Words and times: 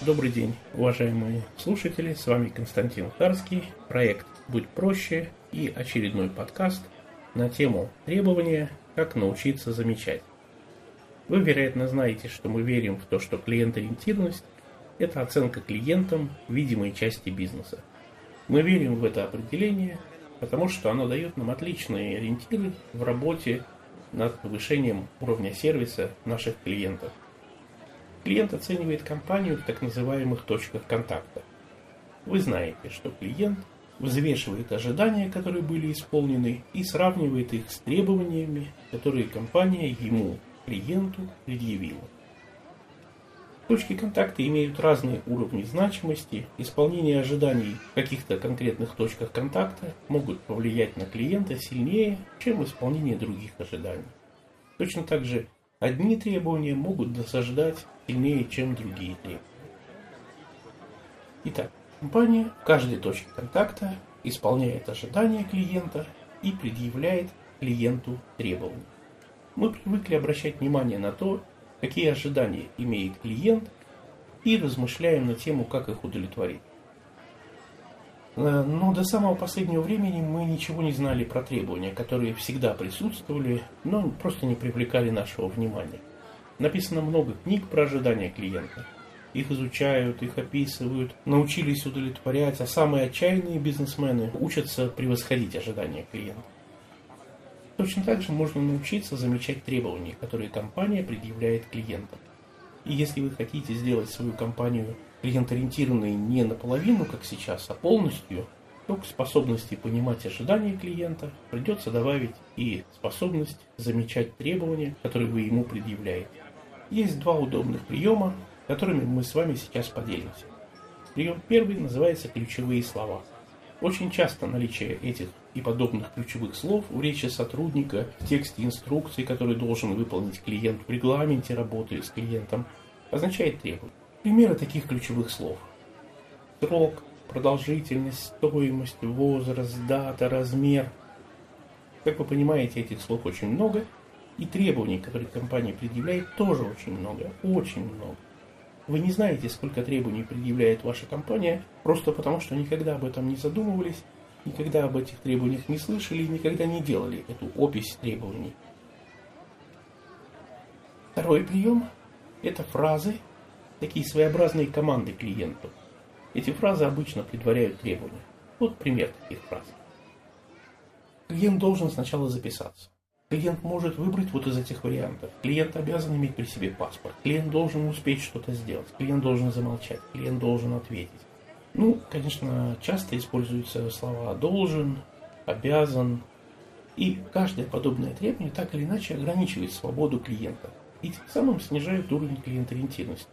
Добрый 0.00 0.30
день, 0.30 0.54
уважаемые 0.74 1.42
слушатели, 1.56 2.14
с 2.14 2.24
вами 2.28 2.50
Константин 2.50 3.10
Харский, 3.18 3.64
проект 3.88 4.28
«Будь 4.46 4.68
проще» 4.68 5.28
и 5.50 5.72
очередной 5.74 6.30
подкаст 6.30 6.82
на 7.34 7.50
тему 7.50 7.90
требования 8.06 8.70
«Как 8.94 9.16
научиться 9.16 9.72
замечать». 9.72 10.22
Вы, 11.26 11.40
вероятно, 11.40 11.88
знаете, 11.88 12.28
что 12.28 12.48
мы 12.48 12.62
верим 12.62 12.94
в 12.94 13.06
то, 13.06 13.18
что 13.18 13.38
клиент-ориентированность– 13.38 14.44
это 15.00 15.20
оценка 15.20 15.60
клиентам 15.60 16.30
видимой 16.48 16.92
части 16.92 17.30
бизнеса. 17.30 17.80
Мы 18.46 18.62
верим 18.62 18.94
в 18.94 19.04
это 19.04 19.24
определение, 19.24 19.98
потому 20.38 20.68
что 20.68 20.92
оно 20.92 21.08
дает 21.08 21.36
нам 21.36 21.50
отличные 21.50 22.18
ориентиры 22.18 22.72
в 22.92 23.02
работе 23.02 23.64
над 24.12 24.40
повышением 24.40 25.08
уровня 25.20 25.52
сервиса 25.52 26.12
наших 26.24 26.54
клиентов– 26.62 27.10
Клиент 28.24 28.52
оценивает 28.54 29.02
компанию 29.02 29.56
в 29.56 29.62
так 29.62 29.82
называемых 29.82 30.42
точках 30.42 30.86
контакта. 30.86 31.42
Вы 32.26 32.40
знаете, 32.40 32.90
что 32.90 33.10
клиент 33.10 33.58
взвешивает 33.98 34.70
ожидания, 34.72 35.30
которые 35.30 35.62
были 35.62 35.92
исполнены, 35.92 36.62
и 36.72 36.84
сравнивает 36.84 37.52
их 37.52 37.70
с 37.70 37.78
требованиями, 37.78 38.72
которые 38.90 39.24
компания 39.24 39.96
ему, 40.00 40.38
клиенту, 40.66 41.22
предъявила. 41.46 42.04
Точки 43.68 43.94
контакта 43.94 44.46
имеют 44.46 44.80
разные 44.80 45.20
уровни 45.26 45.62
значимости. 45.62 46.46
Исполнение 46.56 47.20
ожиданий 47.20 47.76
в 47.90 47.94
каких-то 47.94 48.38
конкретных 48.38 48.94
точках 48.94 49.30
контакта 49.30 49.92
могут 50.08 50.40
повлиять 50.40 50.96
на 50.96 51.04
клиента 51.04 51.54
сильнее, 51.58 52.16
чем 52.38 52.64
исполнение 52.64 53.14
других 53.14 53.50
ожиданий. 53.58 54.04
Точно 54.78 55.02
так 55.02 55.26
же 55.26 55.48
одни 55.80 56.16
требования 56.16 56.74
могут 56.74 57.12
досаждать 57.12 57.86
сильнее, 58.06 58.44
чем 58.48 58.74
другие 58.74 59.16
требования. 59.16 59.40
Итак, 61.44 61.70
компания 62.00 62.50
в 62.62 62.64
каждой 62.64 62.98
точке 62.98 63.28
контакта 63.34 63.94
исполняет 64.24 64.88
ожидания 64.88 65.44
клиента 65.44 66.06
и 66.42 66.50
предъявляет 66.52 67.30
клиенту 67.60 68.18
требования. 68.36 68.82
Мы 69.54 69.70
привыкли 69.72 70.14
обращать 70.14 70.60
внимание 70.60 70.98
на 70.98 71.12
то, 71.12 71.42
какие 71.80 72.10
ожидания 72.10 72.66
имеет 72.76 73.18
клиент, 73.18 73.70
и 74.44 74.56
размышляем 74.56 75.26
на 75.26 75.34
тему, 75.34 75.64
как 75.64 75.88
их 75.88 76.04
удовлетворить. 76.04 76.60
Э, 78.36 78.62
но 78.62 78.92
до 78.92 79.04
самого 79.04 79.34
последнего 79.34 79.82
времени 79.82 80.20
мы 80.20 80.44
ничего 80.44 80.82
не 80.82 80.92
знали 80.92 81.24
про 81.24 81.42
требования, 81.42 81.90
которые 81.90 82.34
всегда 82.34 82.74
присутствовали, 82.74 83.62
но 83.84 84.10
просто 84.10 84.46
не 84.46 84.54
привлекали 84.54 85.10
нашего 85.10 85.48
внимания. 85.48 86.00
Написано 86.58 87.00
много 87.00 87.34
книг 87.44 87.66
про 87.68 87.84
ожидания 87.84 88.30
клиента. 88.30 88.86
Их 89.34 89.50
изучают, 89.50 90.22
их 90.22 90.38
описывают, 90.38 91.14
научились 91.24 91.84
удовлетворять, 91.84 92.60
а 92.60 92.66
самые 92.66 93.06
отчаянные 93.06 93.58
бизнесмены 93.58 94.30
учатся 94.34 94.88
превосходить 94.88 95.54
ожидания 95.54 96.06
клиента. 96.10 96.42
Точно 97.76 98.02
так 98.02 98.22
же 98.22 98.32
можно 98.32 98.60
научиться 98.60 99.16
замечать 99.16 99.62
требования, 99.62 100.16
которые 100.20 100.50
компания 100.50 101.04
предъявляет 101.04 101.66
клиентам. 101.66 102.18
И 102.84 102.92
если 102.92 103.20
вы 103.20 103.30
хотите 103.30 103.74
сделать 103.74 104.10
свою 104.10 104.32
компанию 104.32 104.96
клиент-ориентированной 105.22 106.14
не 106.14 106.44
наполовину, 106.44 107.04
как 107.04 107.24
сейчас, 107.24 107.68
а 107.68 107.74
полностью, 107.74 108.46
то 108.86 108.96
к 108.96 109.04
способности 109.04 109.74
понимать 109.74 110.24
ожидания 110.24 110.76
клиента 110.76 111.30
придется 111.50 111.90
добавить 111.90 112.34
и 112.56 112.84
способность 112.94 113.58
замечать 113.76 114.36
требования, 114.36 114.96
которые 115.02 115.30
вы 115.30 115.42
ему 115.42 115.64
предъявляете. 115.64 116.28
Есть 116.90 117.20
два 117.20 117.34
удобных 117.34 117.86
приема, 117.86 118.34
которыми 118.66 119.04
мы 119.04 119.22
с 119.22 119.34
вами 119.34 119.54
сейчас 119.54 119.88
поделимся. 119.88 120.46
Прием 121.14 121.42
первый 121.48 121.76
называется 121.76 122.28
ключевые 122.28 122.82
слова. 122.82 123.22
Очень 123.80 124.10
часто 124.10 124.46
наличие 124.46 124.94
этих 125.02 125.28
и 125.54 125.60
подобных 125.60 126.12
ключевых 126.14 126.54
слов 126.54 126.84
в 126.88 127.00
речи 127.00 127.26
сотрудника, 127.26 128.06
в 128.18 128.26
тексте 128.26 128.64
инструкции, 128.64 129.22
который 129.22 129.54
должен 129.54 129.94
выполнить 129.94 130.42
клиент 130.42 130.80
в 130.86 130.90
регламенте 130.90 131.54
работы 131.54 132.02
с 132.02 132.10
клиентом, 132.10 132.66
означает 133.10 133.60
требование. 133.60 133.94
Примеры 134.28 134.56
таких 134.56 134.86
ключевых 134.86 135.30
слов. 135.30 135.56
Срок, 136.60 137.02
продолжительность, 137.28 138.26
стоимость, 138.26 139.00
возраст, 139.00 139.74
дата, 139.86 140.28
размер. 140.28 140.90
Как 142.04 142.18
вы 142.18 142.26
понимаете, 142.26 142.80
этих 142.80 143.00
слов 143.00 143.24
очень 143.24 143.48
много– 143.48 143.84
и 144.38 144.46
требований, 144.46 144.98
которые 144.98 145.28
компания 145.28 145.72
предъявляет, 145.72 146.34
тоже 146.36 146.62
очень 146.62 146.92
много, 146.96 147.32
очень 147.42 147.84
много. 147.84 148.16
Вы 148.86 149.00
не 149.00 149.10
знаете, 149.10 149.48
сколько 149.48 149.82
требований 149.82 150.22
предъявляет 150.22 150.84
ваша 150.84 151.06
компания, 151.06 151.62
просто 151.82 152.12
потому 152.12 152.40
что 152.40 152.54
никогда 152.54 152.96
об 152.96 153.04
этом 153.04 153.28
не 153.28 153.36
задумывались, 153.36 154.02
никогда 154.44 154.84
об 154.84 154.96
этих 154.96 155.18
требованиях 155.18 155.68
не 155.68 155.78
слышали 155.78 156.22
никогда 156.22 156.66
не 156.66 156.80
делали 156.80 157.24
эту 157.28 157.50
опись 157.56 157.96
требований. 158.00 158.54
Второй 161.12 161.42
прием– 161.42 161.84
это 162.42 162.62
фразы, 162.62 163.16
такие 163.80 164.06
своеобразные 164.06 164.66
команды 164.66 165.12
клиенту. 165.12 165.70
Эти 166.34 166.50
фразы 166.50 166.84
обычно 166.84 167.22
предваряют 167.22 167.80
требования. 167.80 168.20
Вот 168.58 168.76
пример 168.76 169.12
таких 169.22 169.42
фраз. 169.44 169.64
Клиент 171.28 171.58
должен 171.58 171.90
сначала 171.90 172.28
записаться. 172.28 172.90
Клиент 173.28 173.62
может 173.62 173.98
выбрать 173.98 174.30
вот 174.32 174.46
из 174.46 174.56
этих 174.56 174.84
вариантов. 174.84 175.30
Клиент 175.42 175.76
обязан 175.76 176.16
иметь 176.16 176.34
при 176.34 176.44
себе 176.44 176.70
паспорт. 176.70 177.14
Клиент 177.22 177.50
должен 177.50 177.86
успеть 177.88 178.22
что-то 178.22 178.52
сделать. 178.52 178.86
Клиент 178.96 179.22
должен 179.22 179.52
замолчать. 179.52 180.00
Клиент 180.12 180.38
должен 180.38 180.72
ответить. 180.72 181.10
Ну, 181.74 182.00
конечно, 182.10 182.76
часто 182.80 183.18
используются 183.18 183.90
слова 183.90 184.34
«должен», 184.34 185.02
«обязан». 185.44 186.22
И 186.96 187.18
каждое 187.32 187.66
подобное 187.66 188.14
требование 188.14 188.50
так 188.50 188.74
или 188.74 188.84
иначе 188.84 189.14
ограничивает 189.14 189.72
свободу 189.72 190.18
клиента. 190.18 190.70
И 191.02 191.10
тем 191.10 191.22
самым 191.28 191.60
снижает 191.60 192.10
уровень 192.10 192.40
клиент-ориентированности 192.42 193.28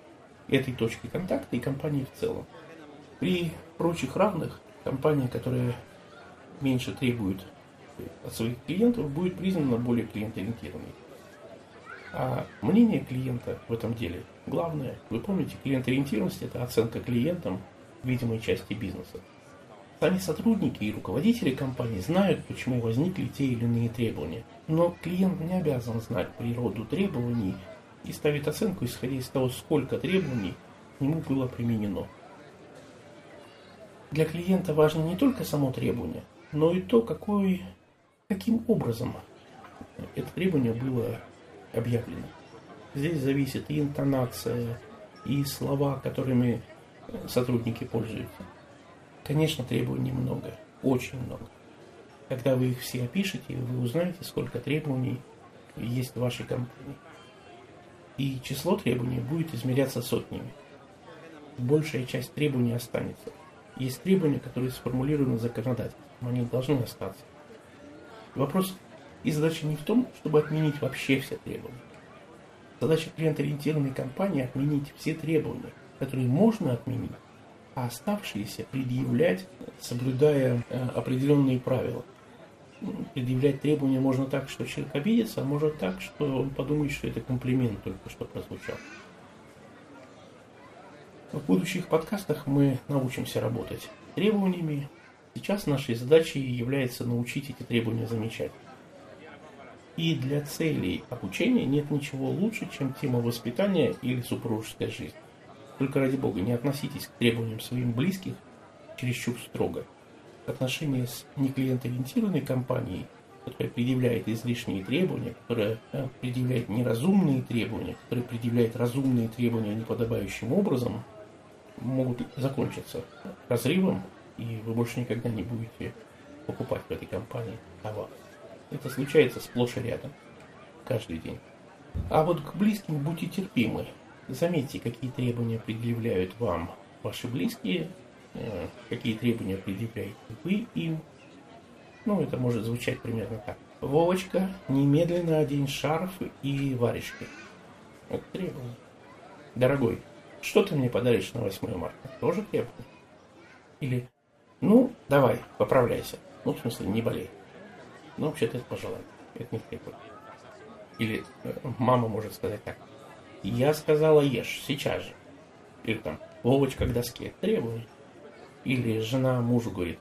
этой 0.47 0.73
точки 0.73 1.07
контакта 1.07 1.55
и 1.55 1.59
компании 1.59 2.05
в 2.05 2.19
целом. 2.19 2.45
При 3.19 3.51
прочих 3.77 4.15
равных 4.15 4.59
компания, 4.83 5.27
которая 5.27 5.73
меньше 6.61 6.91
требует 6.93 7.41
от 8.23 8.33
своих 8.33 8.61
клиентов 8.65 9.09
будет 9.09 9.37
признана 9.37 9.77
более 9.77 10.05
клиентоориентированной. 10.05 10.93
А 12.13 12.45
мнение 12.61 13.01
клиента 13.01 13.59
в 13.67 13.73
этом 13.73 13.93
деле 13.93 14.23
главное. 14.47 14.97
Вы 15.09 15.19
помните, 15.19 15.55
клиент-ориентированность– 15.63 16.41
это 16.41 16.63
оценка 16.63 16.99
клиентам 16.99 17.61
видимой 18.03 18.39
части 18.39 18.73
бизнеса. 18.73 19.19
Сами 19.99 20.17
сотрудники 20.17 20.83
и 20.83 20.93
руководители 20.93 21.55
компании 21.55 21.99
знают, 21.99 22.45
почему 22.45 22.79
возникли 22.81 23.27
те 23.27 23.45
или 23.45 23.63
иные 23.63 23.89
требования. 23.89 24.43
Но 24.67 24.95
клиент 25.01 25.39
не 25.39 25.53
обязан 25.53 26.01
знать 26.01 26.29
природу 26.37 26.85
требований 26.85 27.55
и 28.05 28.13
ставит 28.13 28.47
оценку, 28.47 28.85
исходя 28.85 29.15
из 29.15 29.27
того, 29.27 29.49
сколько 29.49 29.97
требований 29.97 30.53
к 30.97 31.01
нему 31.01 31.21
было 31.27 31.47
применено. 31.47 32.07
Для 34.11 34.25
клиента 34.25 34.73
важно 34.73 35.03
не 35.03 35.15
только 35.15 35.43
само 35.43 35.71
требование, 35.71 36.23
но 36.51 36.71
и 36.71 36.81
то, 36.81 37.01
какой 37.01 37.63
каким 38.27 38.63
образом 38.67 39.15
это 40.15 40.27
требование 40.31 40.73
было 40.73 41.19
объявлено. 41.73 42.25
Здесь 42.93 43.19
зависит 43.19 43.65
и 43.69 43.79
интонация, 43.79 44.79
и 45.25 45.43
слова, 45.43 45.99
которыми 45.99 46.61
сотрудники 47.27 47.83
пользуются. 47.83 48.43
Конечно, 49.23 49.63
требований 49.63 50.11
много, 50.11 50.57
очень 50.81 51.19
много. 51.19 51.45
Когда 52.29 52.55
вы 52.55 52.69
их 52.69 52.79
все 52.79 53.03
опишете, 53.03 53.55
вы 53.55 53.81
узнаете, 53.83 54.23
сколько 54.23 54.59
требований 54.59 55.19
есть 55.75 56.15
в 56.15 56.19
вашей 56.19 56.45
компании. 56.45 56.95
И 58.17 58.39
число 58.43 58.77
требований 58.77 59.19
будет 59.19 59.53
измеряться 59.53 60.01
сотнями. 60.01 60.51
Большая 61.57 62.05
часть 62.05 62.33
требований 62.33 62.73
останется. 62.73 63.31
Есть 63.77 64.01
требования, 64.03 64.39
которые 64.39 64.71
сформулированы 64.71 65.37
законодательством, 65.37 66.05
они 66.21 66.43
должны 66.43 66.81
остаться. 66.81 67.23
Вопрос 68.35 68.75
и 69.23 69.31
задача 69.31 69.65
не 69.65 69.75
в 69.75 69.81
том, 69.81 70.07
чтобы 70.19 70.39
отменить 70.39 70.81
вообще 70.81 71.19
все 71.19 71.37
требования. 71.37 71.79
Задача 72.79 73.09
клиент-ориентированной 73.15 73.93
компании 73.93 74.43
отменить 74.43 74.93
все 74.97 75.13
требования, 75.13 75.71
которые 75.99 76.27
можно 76.27 76.73
отменить, 76.73 77.11
а 77.73 77.87
оставшиеся 77.87 78.65
предъявлять, 78.71 79.47
соблюдая 79.79 80.63
э, 80.69 80.87
определенные 80.89 81.59
правила. 81.59 82.03
Предъявлять 83.13 83.61
требования 83.61 83.99
можно 83.99 84.25
так, 84.25 84.49
что 84.49 84.65
человек 84.65 84.93
обидится, 84.95 85.41
а 85.41 85.45
может 85.45 85.79
так, 85.79 86.01
что 86.01 86.41
он 86.41 86.49
подумает, 86.49 86.91
что 86.91 87.07
это 87.07 87.21
комплимент 87.21 87.81
только 87.83 88.09
что 88.09 88.25
прозвучал. 88.25 88.75
В 91.31 91.45
будущих 91.45 91.87
подкастах 91.87 92.47
мы 92.47 92.79
научимся 92.87 93.41
работать 93.41 93.89
требованиями, 94.15 94.89
Сейчас 95.35 95.67
нашей 95.67 95.95
задачей 95.95 96.39
является 96.39 97.03
научить 97.05 97.49
эти 97.49 97.61
требования 97.61 98.07
замечать. 98.07 98.51
И 99.97 100.15
для 100.15 100.41
целей 100.41 101.03
обучения 101.09 101.65
нет 101.65 101.91
ничего 101.91 102.29
лучше, 102.29 102.69
чем 102.71 102.93
тема 102.93 103.19
воспитания 103.19 103.93
или 104.01 104.21
супружеская 104.21 104.89
жизнь. 104.89 105.13
Только 105.77 105.99
ради 105.99 106.15
бога, 106.15 106.39
не 106.39 106.53
относитесь 106.53 107.07
к 107.07 107.17
требованиям 107.17 107.59
своим 107.59 107.91
близких 107.91 108.33
чересчур 108.97 109.37
строго. 109.39 109.85
Отношения 110.47 111.07
с 111.07 111.25
неклиент-ориентированной 111.35 112.41
компанией, 112.41 113.07
которая 113.43 113.69
предъявляет 113.71 114.27
излишние 114.27 114.83
требования, 114.83 115.35
которая 115.41 115.79
предъявляет 116.21 116.69
неразумные 116.69 117.41
требования, 117.41 117.95
которая 118.03 118.25
предъявляет 118.25 118.75
разумные 118.75 119.27
требования 119.27 119.75
неподобающим 119.75 120.53
образом, 120.53 121.03
могут 121.77 122.21
закончиться 122.37 123.01
разрывом, 123.49 124.01
и 124.37 124.61
вы 124.65 124.73
больше 124.73 124.99
никогда 124.99 125.29
не 125.29 125.43
будете 125.43 125.93
покупать 126.45 126.81
в 126.87 126.91
этой 126.91 127.07
компании 127.07 127.57
товар. 127.81 128.07
Это 128.71 128.89
случается 128.89 129.39
сплошь 129.39 129.77
и 129.77 129.81
рядом, 129.81 130.11
каждый 130.85 131.17
день. 131.17 131.39
А 132.09 132.23
вот 132.23 132.41
к 132.41 132.55
близким 132.55 132.97
будьте 132.99 133.27
терпимы. 133.27 133.87
Заметьте, 134.27 134.79
какие 134.79 135.11
требования 135.11 135.59
предъявляют 135.59 136.39
вам 136.39 136.71
ваши 137.03 137.27
близкие, 137.27 137.89
какие 138.89 139.15
требования 139.15 139.57
предъявляете 139.57 140.15
вы 140.43 140.67
им. 140.75 140.99
Ну, 142.05 142.21
это 142.21 142.37
может 142.37 142.63
звучать 142.63 143.01
примерно 143.01 143.37
так. 143.45 143.57
Вовочка, 143.81 144.49
немедленно 144.67 145.39
одень 145.39 145.67
шарф 145.67 146.11
и 146.43 146.75
варежки. 146.75 147.27
Вот 148.09 148.23
требование. 148.31 148.75
Дорогой, 149.55 150.01
что 150.41 150.63
ты 150.63 150.75
мне 150.75 150.89
подаришь 150.89 151.33
на 151.33 151.41
8 151.41 151.75
марта? 151.75 152.09
Тоже 152.19 152.43
требование? 152.43 152.85
Или, 153.79 154.07
ну, 154.61 154.91
давай, 155.09 155.39
поправляйся. 155.57 156.17
Ну, 156.45 156.53
в 156.53 156.59
смысле, 156.59 156.87
не 156.87 157.01
болей. 157.01 157.29
Ну, 158.17 158.27
вообще-то 158.27 158.57
это 158.57 158.65
пожелание. 158.67 159.05
Это 159.33 159.47
не 159.51 159.59
требование. 159.59 159.99
Или 160.99 161.23
э, 161.43 161.53
мама 161.79 162.07
может 162.07 162.33
сказать 162.33 162.63
так. 162.63 162.77
Я 163.43 163.73
сказала 163.73 164.21
ешь, 164.21 164.61
сейчас 164.65 165.03
же. 165.03 165.13
Или 165.83 165.97
там, 165.97 166.19
Вовочка 166.43 166.85
к 166.85 166.93
доске, 166.93 167.33
требуй. 167.41 167.87
Или 168.65 168.99
жена 168.99 169.41
мужу 169.41 169.71
говорит, 169.71 169.99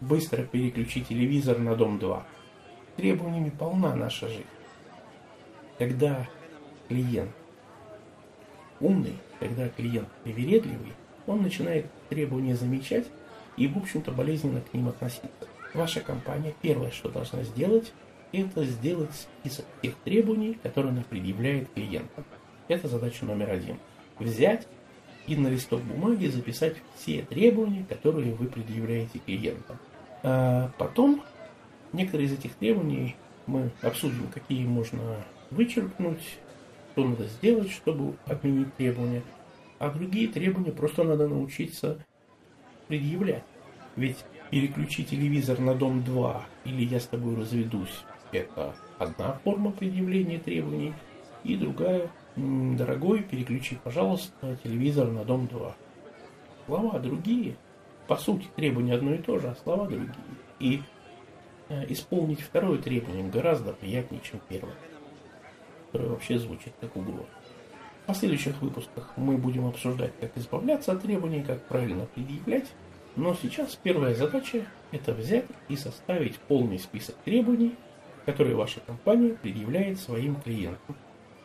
быстро 0.00 0.44
переключи 0.44 1.04
телевизор 1.04 1.58
на 1.58 1.74
дом 1.74 1.98
2. 1.98 2.24
Требованиями 2.96 3.50
полна 3.50 3.94
наша 3.94 4.28
жизнь. 4.28 4.44
Когда 5.78 6.26
клиент 6.88 7.32
умный, 8.80 9.14
когда 9.40 9.68
клиент 9.68 10.08
привередливый, 10.22 10.92
он 11.26 11.42
начинает 11.42 11.86
требования 12.08 12.56
замечать 12.56 13.06
и, 13.56 13.66
в 13.66 13.76
общем-то, 13.76 14.12
болезненно 14.12 14.60
к 14.60 14.72
ним 14.72 14.88
относиться. 14.88 15.28
Ваша 15.74 16.00
компания 16.00 16.54
первое, 16.62 16.90
что 16.90 17.10
должна 17.10 17.42
сделать, 17.42 17.92
это 18.32 18.64
сделать 18.64 19.10
список 19.12 19.64
тех 19.82 19.94
требований, 20.04 20.54
которые 20.62 20.92
она 20.92 21.02
предъявляет 21.02 21.68
клиентам. 21.72 22.24
Это 22.68 22.88
задача 22.88 23.24
номер 23.24 23.50
один. 23.50 23.78
Взять 24.18 24.66
и 25.26 25.36
на 25.36 25.48
листок 25.48 25.82
бумаги 25.82 26.26
записать 26.26 26.76
все 26.96 27.22
требования, 27.22 27.84
которые 27.88 28.34
вы 28.34 28.46
предъявляете 28.46 29.18
клиентам. 29.18 29.78
А 30.22 30.70
потом 30.78 31.22
некоторые 31.92 32.28
из 32.28 32.32
этих 32.32 32.54
требований 32.54 33.16
мы 33.46 33.70
обсудим, 33.82 34.28
какие 34.32 34.64
можно 34.64 35.24
вычеркнуть, 35.50 36.38
что 36.92 37.04
надо 37.04 37.24
сделать, 37.24 37.70
чтобы 37.70 38.16
отменить 38.26 38.74
требования, 38.76 39.22
а 39.78 39.90
другие 39.90 40.28
требования 40.28 40.72
просто 40.72 41.04
надо 41.04 41.28
научиться 41.28 41.98
предъявлять. 42.88 43.44
Ведь 43.96 44.24
переключи 44.50 45.04
телевизор 45.04 45.58
на 45.60 45.74
дом 45.74 46.02
2 46.02 46.46
или 46.64 46.84
я 46.84 47.00
с 47.00 47.06
тобой 47.06 47.36
разведусь 47.36 48.04
это 48.32 48.74
одна 48.98 49.38
форма 49.44 49.72
предъявления 49.72 50.38
требований, 50.38 50.94
и 51.44 51.56
другая, 51.56 52.10
дорогой, 52.36 53.22
переключи, 53.22 53.78
пожалуйста, 53.82 54.58
телевизор 54.62 55.08
на 55.10 55.24
дом 55.24 55.46
2. 55.46 55.76
Слова 56.66 56.98
другие, 56.98 57.56
по 58.06 58.16
сути, 58.16 58.46
требования 58.54 58.94
одно 58.94 59.14
и 59.14 59.18
то 59.18 59.38
же, 59.38 59.48
а 59.48 59.54
слова 59.54 59.86
другие. 59.86 60.14
И 60.60 60.82
э, 61.68 61.90
исполнить 61.92 62.40
второе 62.40 62.78
требование 62.78 63.28
гораздо 63.28 63.72
приятнее, 63.72 64.20
чем 64.22 64.40
первое, 64.48 64.74
которое 65.86 66.10
вообще 66.10 66.38
звучит 66.38 66.72
как 66.80 66.94
угроза. 66.96 67.26
В 68.02 68.06
последующих 68.06 68.60
выпусках 68.60 69.12
мы 69.16 69.36
будем 69.36 69.66
обсуждать, 69.66 70.12
как 70.20 70.36
избавляться 70.36 70.92
от 70.92 71.02
требований, 71.02 71.42
как 71.42 71.64
правильно 71.66 72.06
предъявлять. 72.14 72.70
Но 73.16 73.34
сейчас 73.34 73.74
первая 73.82 74.14
задача– 74.14 74.66
это 74.92 75.12
взять 75.12 75.46
и 75.68 75.76
составить 75.76 76.36
полный 76.36 76.78
список 76.78 77.16
требований, 77.24 77.74
которые 78.26 78.54
ваша 78.54 78.80
компания 78.80 79.30
предъявляет 79.30 79.98
своим 79.98 80.36
клиентам. 80.36 80.96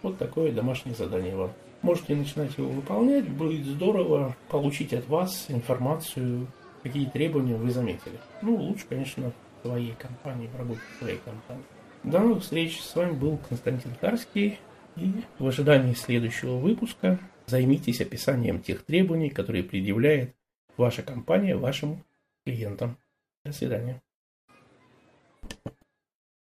Вот 0.02 0.18
такое 0.18 0.52
домашнее 0.52 0.96
задание 0.96 1.36
вам. 1.36 1.52
Можете 1.82 2.16
начинать 2.16 2.58
его 2.58 2.70
выполнять, 2.70 3.28
будет 3.30 3.66
здорово 3.66 4.36
получить 4.50 4.94
от 4.94 5.08
вас 5.08 5.46
информацию, 5.50 6.48
какие 6.84 7.06
требования 7.08 7.56
вы 7.56 7.72
заметили. 7.72 8.20
Ну, 8.42 8.56
лучше, 8.56 8.86
конечно, 8.88 9.32
в 9.62 9.68
своей 9.68 9.94
компании, 9.94 10.48
в 10.48 10.58
работе 10.58 10.82
своей 11.00 11.18
компании. 11.18 11.64
До 12.04 12.20
новых 12.20 12.44
встреч. 12.44 12.82
С 12.82 12.96
вами 12.96 13.14
был 13.14 13.40
Константин 13.50 13.92
Тарский. 14.00 14.60
И 14.98 15.24
в 15.40 15.48
ожидании 15.48 15.94
следующего 15.94 16.58
выпуска 16.58 17.20
займитесь 17.46 18.02
описанием 18.02 18.62
тех 18.62 18.84
требований, 18.84 19.30
которые 19.30 19.64
предъявляет 19.64 20.36
ваша 20.78 21.02
компания 21.02 21.56
вашим 21.56 22.04
клиентам. 22.46 22.98
До 23.46 23.54
свидания. 23.54 24.02